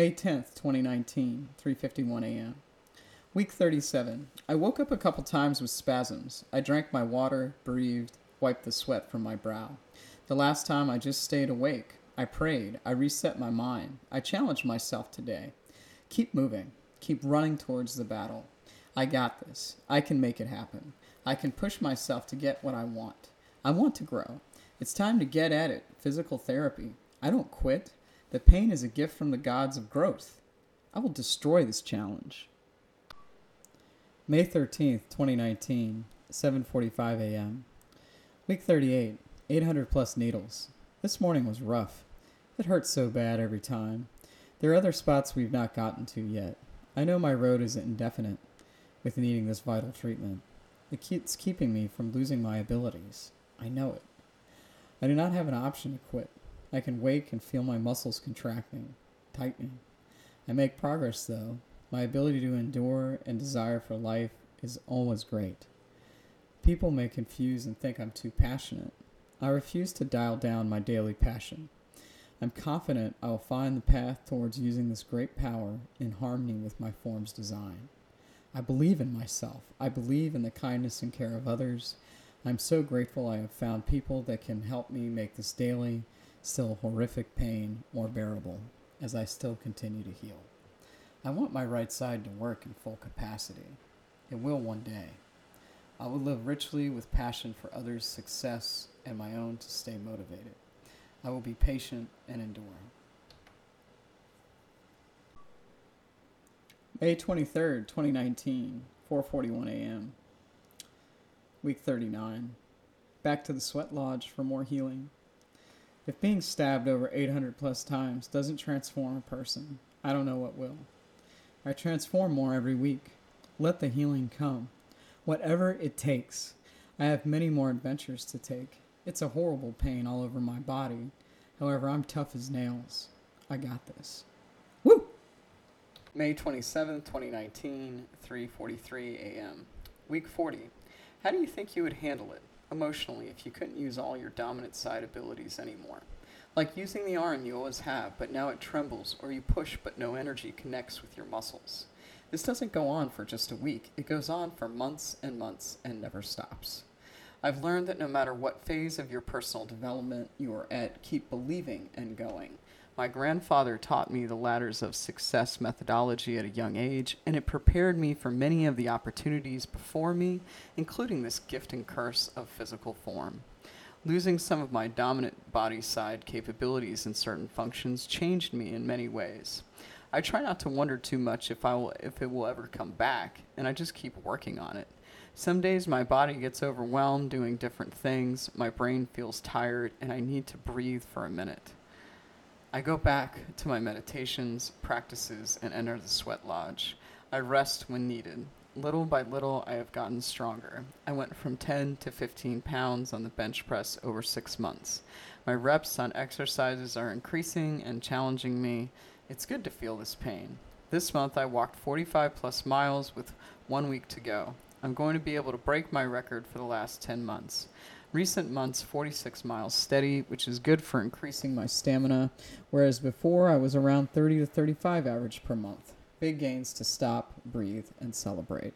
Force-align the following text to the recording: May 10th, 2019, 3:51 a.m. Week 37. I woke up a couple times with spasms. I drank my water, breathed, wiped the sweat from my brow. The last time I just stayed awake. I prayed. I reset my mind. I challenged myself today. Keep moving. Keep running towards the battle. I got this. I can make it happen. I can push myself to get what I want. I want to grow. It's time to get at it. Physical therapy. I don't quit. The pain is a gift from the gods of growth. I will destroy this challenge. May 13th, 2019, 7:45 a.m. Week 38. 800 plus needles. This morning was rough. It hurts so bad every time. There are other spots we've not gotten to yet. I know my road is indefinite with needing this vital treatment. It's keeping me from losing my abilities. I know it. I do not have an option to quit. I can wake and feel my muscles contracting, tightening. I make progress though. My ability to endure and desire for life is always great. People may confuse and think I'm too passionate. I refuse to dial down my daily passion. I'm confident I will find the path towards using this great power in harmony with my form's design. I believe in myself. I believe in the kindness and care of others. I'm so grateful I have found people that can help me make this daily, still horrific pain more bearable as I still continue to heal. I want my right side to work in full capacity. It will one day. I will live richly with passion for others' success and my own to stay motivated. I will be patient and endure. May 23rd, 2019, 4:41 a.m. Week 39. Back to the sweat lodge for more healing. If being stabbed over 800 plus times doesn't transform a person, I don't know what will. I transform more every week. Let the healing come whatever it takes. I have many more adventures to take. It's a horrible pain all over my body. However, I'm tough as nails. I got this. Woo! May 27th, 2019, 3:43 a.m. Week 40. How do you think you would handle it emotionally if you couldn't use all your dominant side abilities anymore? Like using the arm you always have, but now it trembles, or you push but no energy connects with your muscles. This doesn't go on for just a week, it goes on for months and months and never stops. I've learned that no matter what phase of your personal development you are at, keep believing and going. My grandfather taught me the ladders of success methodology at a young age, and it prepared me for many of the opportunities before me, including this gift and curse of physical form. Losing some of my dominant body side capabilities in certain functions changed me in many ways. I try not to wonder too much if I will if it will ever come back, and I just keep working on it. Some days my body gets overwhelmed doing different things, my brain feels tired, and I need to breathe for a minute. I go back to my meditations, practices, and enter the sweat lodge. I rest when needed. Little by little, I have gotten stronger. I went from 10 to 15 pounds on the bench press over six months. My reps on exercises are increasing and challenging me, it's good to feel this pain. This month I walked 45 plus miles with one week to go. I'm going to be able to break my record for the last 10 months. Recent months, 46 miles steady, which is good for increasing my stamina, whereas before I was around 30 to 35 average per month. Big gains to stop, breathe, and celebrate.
May 0.00 0.12
10th, 0.12 0.54
2019, 0.54 1.50
3:51 1.62 2.24
a.m. 2.24 2.54
Week 3.34 3.52
37. 3.52 4.28
I 4.48 4.54
woke 4.54 4.80
up 4.80 4.90
a 4.90 4.96
couple 4.96 5.22
times 5.22 5.60
with 5.60 5.70
spasms. 5.70 6.42
I 6.50 6.62
drank 6.62 6.90
my 6.90 7.02
water, 7.02 7.54
breathed, 7.64 8.16
wiped 8.40 8.64
the 8.64 8.72
sweat 8.72 9.10
from 9.10 9.22
my 9.22 9.36
brow. 9.36 9.76
The 10.26 10.34
last 10.34 10.66
time 10.66 10.88
I 10.88 10.96
just 10.96 11.22
stayed 11.22 11.50
awake. 11.50 11.96
I 12.16 12.24
prayed. 12.24 12.80
I 12.82 12.92
reset 12.92 13.38
my 13.38 13.50
mind. 13.50 13.98
I 14.10 14.20
challenged 14.20 14.64
myself 14.64 15.10
today. 15.10 15.52
Keep 16.08 16.32
moving. 16.32 16.72
Keep 17.00 17.20
running 17.22 17.58
towards 17.58 17.96
the 17.96 18.04
battle. 18.04 18.46
I 18.96 19.04
got 19.04 19.46
this. 19.46 19.76
I 19.86 20.00
can 20.00 20.18
make 20.18 20.40
it 20.40 20.48
happen. 20.48 20.94
I 21.26 21.34
can 21.34 21.52
push 21.52 21.82
myself 21.82 22.26
to 22.28 22.36
get 22.36 22.64
what 22.64 22.74
I 22.74 22.84
want. 22.84 23.28
I 23.62 23.72
want 23.72 23.94
to 23.96 24.04
grow. 24.04 24.40
It's 24.80 24.94
time 24.94 25.18
to 25.18 25.26
get 25.26 25.52
at 25.52 25.70
it. 25.70 25.84
Physical 25.98 26.38
therapy. 26.38 26.94
I 27.20 27.28
don't 27.28 27.50
quit. 27.50 27.92
The 28.30 28.40
pain 28.40 28.70
is 28.70 28.82
a 28.82 28.88
gift 28.88 29.16
from 29.16 29.30
the 29.30 29.36
gods 29.36 29.76
of 29.76 29.90
growth. 29.90 30.40
I 30.94 31.00
will 31.00 31.08
destroy 31.08 31.64
this 31.64 31.82
challenge. 31.82 32.48
May 34.28 34.44
13th, 34.44 35.08
2019, 35.10 36.04
7:45 36.30 37.20
a.m. 37.20 37.64
Week 38.46 38.62
38. 38.62 39.18
800 39.48 39.90
plus 39.90 40.16
needles. 40.16 40.68
This 41.02 41.20
morning 41.20 41.44
was 41.44 41.60
rough. 41.60 42.04
It 42.56 42.66
hurts 42.66 42.88
so 42.88 43.08
bad 43.08 43.40
every 43.40 43.58
time. 43.58 44.06
There 44.60 44.70
are 44.70 44.76
other 44.76 44.92
spots 44.92 45.34
we've 45.34 45.50
not 45.50 45.74
gotten 45.74 46.06
to 46.06 46.20
yet. 46.20 46.56
I 46.96 47.02
know 47.02 47.18
my 47.18 47.34
road 47.34 47.60
is 47.60 47.74
indefinite 47.74 48.38
with 49.02 49.18
needing 49.18 49.48
this 49.48 49.58
vital 49.58 49.90
treatment. 49.90 50.42
It's 50.92 51.34
keeping 51.34 51.74
me 51.74 51.88
from 51.88 52.12
losing 52.12 52.40
my 52.40 52.58
abilities. 52.58 53.32
I 53.60 53.68
know 53.68 53.90
it. 53.90 54.02
I 55.02 55.08
do 55.08 55.16
not 55.16 55.32
have 55.32 55.48
an 55.48 55.54
option 55.54 55.94
to 55.94 55.98
quit. 56.10 56.30
I 56.72 56.80
can 56.80 57.00
wake 57.00 57.32
and 57.32 57.42
feel 57.42 57.62
my 57.62 57.78
muscles 57.78 58.20
contracting, 58.20 58.94
tightening. 59.32 59.78
I 60.48 60.52
make 60.52 60.76
progress 60.76 61.26
though. 61.26 61.58
My 61.90 62.02
ability 62.02 62.40
to 62.40 62.54
endure 62.54 63.18
and 63.26 63.38
desire 63.38 63.80
for 63.80 63.96
life 63.96 64.30
is 64.62 64.78
always 64.86 65.24
great. 65.24 65.66
People 66.62 66.90
may 66.90 67.08
confuse 67.08 67.66
and 67.66 67.78
think 67.78 67.98
I'm 67.98 68.12
too 68.12 68.30
passionate. 68.30 68.92
I 69.40 69.48
refuse 69.48 69.92
to 69.94 70.04
dial 70.04 70.36
down 70.36 70.68
my 70.68 70.78
daily 70.78 71.14
passion. 71.14 71.68
I'm 72.42 72.50
confident 72.50 73.16
I 73.22 73.28
will 73.28 73.38
find 73.38 73.76
the 73.76 73.92
path 73.92 74.18
towards 74.26 74.58
using 74.58 74.88
this 74.88 75.02
great 75.02 75.36
power 75.36 75.80
in 75.98 76.12
harmony 76.12 76.54
with 76.54 76.80
my 76.80 76.90
form's 76.90 77.32
design. 77.32 77.88
I 78.54 78.60
believe 78.60 79.00
in 79.00 79.16
myself. 79.16 79.62
I 79.78 79.88
believe 79.88 80.34
in 80.34 80.42
the 80.42 80.50
kindness 80.50 81.02
and 81.02 81.12
care 81.12 81.36
of 81.36 81.46
others. 81.46 81.96
I'm 82.44 82.58
so 82.58 82.82
grateful 82.82 83.28
I 83.28 83.38
have 83.38 83.50
found 83.50 83.86
people 83.86 84.22
that 84.22 84.40
can 84.40 84.62
help 84.62 84.90
me 84.90 85.02
make 85.02 85.36
this 85.36 85.52
daily, 85.52 86.02
still 86.42 86.78
horrific 86.80 87.34
pain 87.36 87.82
more 87.92 88.08
bearable 88.08 88.60
as 89.00 89.14
I 89.14 89.24
still 89.24 89.56
continue 89.62 90.02
to 90.02 90.10
heal. 90.10 90.42
I 91.24 91.30
want 91.30 91.52
my 91.52 91.64
right 91.64 91.92
side 91.92 92.24
to 92.24 92.30
work 92.30 92.64
in 92.64 92.74
full 92.74 92.96
capacity. 92.96 93.76
It 94.30 94.36
will 94.36 94.58
one 94.58 94.80
day. 94.80 95.10
I 95.98 96.06
will 96.06 96.20
live 96.20 96.46
richly 96.46 96.88
with 96.88 97.12
passion 97.12 97.54
for 97.60 97.74
others' 97.74 98.06
success 98.06 98.88
and 99.04 99.18
my 99.18 99.34
own 99.34 99.58
to 99.58 99.70
stay 99.70 99.98
motivated. 99.98 100.54
I 101.22 101.28
will 101.28 101.40
be 101.40 101.52
patient 101.52 102.08
and 102.26 102.40
endure. 102.40 102.64
May 107.00 107.16
23rd, 107.16 107.86
2019, 107.86 108.82
4:41 109.10 109.68
a.m. 109.68 110.12
Week 111.62 111.78
39. 111.78 112.54
Back 113.22 113.44
to 113.44 113.52
the 113.52 113.60
sweat 113.60 113.94
lodge 113.94 114.30
for 114.30 114.44
more 114.44 114.64
healing. 114.64 115.10
If 116.06 116.20
being 116.20 116.40
stabbed 116.40 116.88
over 116.88 117.10
800 117.12 117.56
plus 117.56 117.84
times 117.84 118.26
doesn't 118.26 118.56
transform 118.56 119.16
a 119.16 119.30
person, 119.30 119.78
I 120.02 120.12
don't 120.12 120.26
know 120.26 120.36
what 120.36 120.56
will. 120.56 120.78
I 121.64 121.72
transform 121.72 122.32
more 122.32 122.54
every 122.54 122.74
week. 122.74 123.10
Let 123.58 123.80
the 123.80 123.88
healing 123.88 124.30
come 124.36 124.68
whatever 125.24 125.72
it 125.80 125.96
takes. 125.96 126.54
I 126.98 127.04
have 127.06 127.24
many 127.24 127.50
more 127.50 127.70
adventures 127.70 128.24
to 128.26 128.38
take. 128.38 128.78
It's 129.06 129.22
a 129.22 129.28
horrible 129.28 129.74
pain 129.78 130.06
all 130.06 130.22
over 130.22 130.40
my 130.40 130.58
body. 130.58 131.10
However, 131.58 131.88
I'm 131.88 132.04
tough 132.04 132.34
as 132.34 132.50
nails. 132.50 133.08
I 133.48 133.56
got 133.56 133.86
this. 133.86 134.24
Woo! 134.84 135.06
May 136.14 136.34
27th, 136.34 137.04
2019, 137.04 138.06
3:43 138.28 139.36
a.m. 139.36 139.66
Week 140.08 140.26
40. 140.26 140.70
How 141.22 141.30
do 141.30 141.38
you 141.38 141.46
think 141.46 141.76
you 141.76 141.82
would 141.82 141.94
handle 141.94 142.32
it 142.32 142.42
emotionally 142.70 143.28
if 143.28 143.44
you 143.44 143.52
couldn't 143.52 143.76
use 143.76 143.98
all 143.98 144.16
your 144.16 144.30
dominant 144.30 144.76
side 144.76 145.04
abilities 145.04 145.58
anymore? 145.58 146.02
Like 146.56 146.76
using 146.76 147.04
the 147.04 147.16
arm 147.16 147.46
you 147.46 147.56
always 147.56 147.80
have, 147.80 148.18
but 148.18 148.32
now 148.32 148.48
it 148.48 148.60
trembles, 148.60 149.16
or 149.22 149.30
you 149.30 149.40
push 149.40 149.78
but 149.82 149.98
no 149.98 150.14
energy 150.14 150.52
connects 150.56 151.00
with 151.00 151.16
your 151.16 151.26
muscles. 151.26 151.86
This 152.30 152.42
doesn't 152.42 152.72
go 152.72 152.88
on 152.88 153.10
for 153.10 153.24
just 153.24 153.52
a 153.52 153.56
week, 153.56 153.90
it 153.96 154.06
goes 154.06 154.28
on 154.28 154.50
for 154.52 154.68
months 154.68 155.16
and 155.22 155.38
months 155.38 155.78
and 155.84 156.00
never 156.00 156.22
stops. 156.22 156.84
I've 157.42 157.64
learned 157.64 157.86
that 157.86 157.98
no 157.98 158.06
matter 158.06 158.34
what 158.34 158.64
phase 158.64 158.98
of 158.98 159.10
your 159.10 159.20
personal 159.20 159.64
development 159.64 160.30
you 160.38 160.52
are 160.52 160.66
at, 160.70 161.02
keep 161.02 161.30
believing 161.30 161.88
and 161.94 162.16
going. 162.16 162.58
My 163.00 163.08
grandfather 163.08 163.78
taught 163.78 164.10
me 164.10 164.26
the 164.26 164.34
ladders 164.34 164.82
of 164.82 164.94
success 164.94 165.58
methodology 165.58 166.36
at 166.36 166.44
a 166.44 166.50
young 166.50 166.76
age, 166.76 167.16
and 167.24 167.34
it 167.34 167.46
prepared 167.46 167.96
me 167.96 168.12
for 168.12 168.30
many 168.30 168.66
of 168.66 168.76
the 168.76 168.90
opportunities 168.90 169.64
before 169.64 170.12
me, 170.12 170.42
including 170.76 171.22
this 171.22 171.38
gift 171.38 171.72
and 171.72 171.86
curse 171.86 172.30
of 172.36 172.50
physical 172.50 172.92
form. 172.92 173.42
Losing 174.04 174.38
some 174.38 174.60
of 174.60 174.70
my 174.70 174.86
dominant 174.86 175.50
body 175.50 175.80
side 175.80 176.26
capabilities 176.26 177.06
in 177.06 177.14
certain 177.14 177.48
functions 177.48 178.06
changed 178.06 178.52
me 178.52 178.74
in 178.74 178.86
many 178.86 179.08
ways. 179.08 179.62
I 180.12 180.20
try 180.20 180.42
not 180.42 180.60
to 180.60 180.68
wonder 180.68 180.98
too 180.98 181.16
much 181.16 181.50
if 181.50 181.64
I 181.64 181.72
will 181.76 181.94
if 182.00 182.20
it 182.20 182.30
will 182.30 182.46
ever 182.46 182.68
come 182.70 182.90
back, 182.90 183.40
and 183.56 183.66
I 183.66 183.72
just 183.72 183.94
keep 183.94 184.14
working 184.18 184.58
on 184.58 184.76
it. 184.76 184.88
Some 185.34 185.62
days 185.62 185.88
my 185.88 186.04
body 186.04 186.34
gets 186.34 186.62
overwhelmed 186.62 187.30
doing 187.30 187.56
different 187.56 187.94
things, 187.94 188.50
my 188.54 188.68
brain 188.68 189.08
feels 189.14 189.40
tired, 189.40 189.92
and 190.02 190.12
I 190.12 190.20
need 190.20 190.46
to 190.48 190.58
breathe 190.58 191.04
for 191.04 191.24
a 191.24 191.30
minute. 191.30 191.72
I 192.72 192.80
go 192.80 192.96
back 192.96 193.56
to 193.56 193.68
my 193.68 193.80
meditations, 193.80 194.70
practices, 194.80 195.58
and 195.60 195.74
enter 195.74 195.98
the 195.98 196.06
sweat 196.06 196.46
lodge. 196.46 196.96
I 197.32 197.40
rest 197.40 197.90
when 197.90 198.06
needed. 198.06 198.46
Little 198.76 199.04
by 199.04 199.22
little, 199.22 199.64
I 199.66 199.72
have 199.72 199.90
gotten 199.90 200.20
stronger. 200.20 200.84
I 201.04 201.10
went 201.10 201.34
from 201.34 201.56
10 201.56 201.96
to 201.96 202.12
15 202.12 202.60
pounds 202.60 203.12
on 203.12 203.24
the 203.24 203.28
bench 203.30 203.66
press 203.66 203.98
over 204.04 204.22
six 204.22 204.60
months. 204.60 205.02
My 205.48 205.54
reps 205.54 205.98
on 205.98 206.12
exercises 206.14 206.96
are 206.96 207.10
increasing 207.10 207.82
and 207.82 208.00
challenging 208.00 208.62
me, 208.62 208.90
it's 209.28 209.46
good 209.46 209.64
to 209.64 209.70
feel 209.70 209.96
this 209.96 210.14
pain. 210.14 210.56
This 210.90 211.12
month 211.12 211.36
I 211.36 211.46
walked 211.46 211.74
45 211.74 212.36
plus 212.36 212.64
miles 212.64 213.16
with 213.16 213.32
one 213.66 213.88
week 213.88 214.06
to 214.08 214.20
go. 214.20 214.54
I'm 214.80 214.94
going 214.94 215.14
to 215.14 215.20
be 215.20 215.34
able 215.34 215.50
to 215.50 215.58
break 215.58 215.92
my 215.92 216.04
record 216.04 216.46
for 216.46 216.58
the 216.58 216.64
last 216.64 217.02
10 217.02 217.24
months. 217.24 217.66
Recent 218.12 218.50
months, 218.50 218.82
46 218.82 219.44
miles 219.44 219.72
steady, 219.72 220.22
which 220.22 220.48
is 220.48 220.58
good 220.58 220.82
for 220.82 221.00
increasing 221.00 221.54
my 221.54 221.66
stamina, 221.66 222.32
whereas 222.70 222.98
before 222.98 223.48
I 223.48 223.56
was 223.56 223.76
around 223.76 224.10
30 224.10 224.40
to 224.40 224.46
35 224.46 225.06
average 225.06 225.44
per 225.44 225.54
month. 225.54 225.92
Big 226.18 226.40
gains 226.40 226.72
to 226.72 226.84
stop, 226.84 227.40
breathe, 227.46 227.86
and 228.00 228.12
celebrate. 228.12 228.74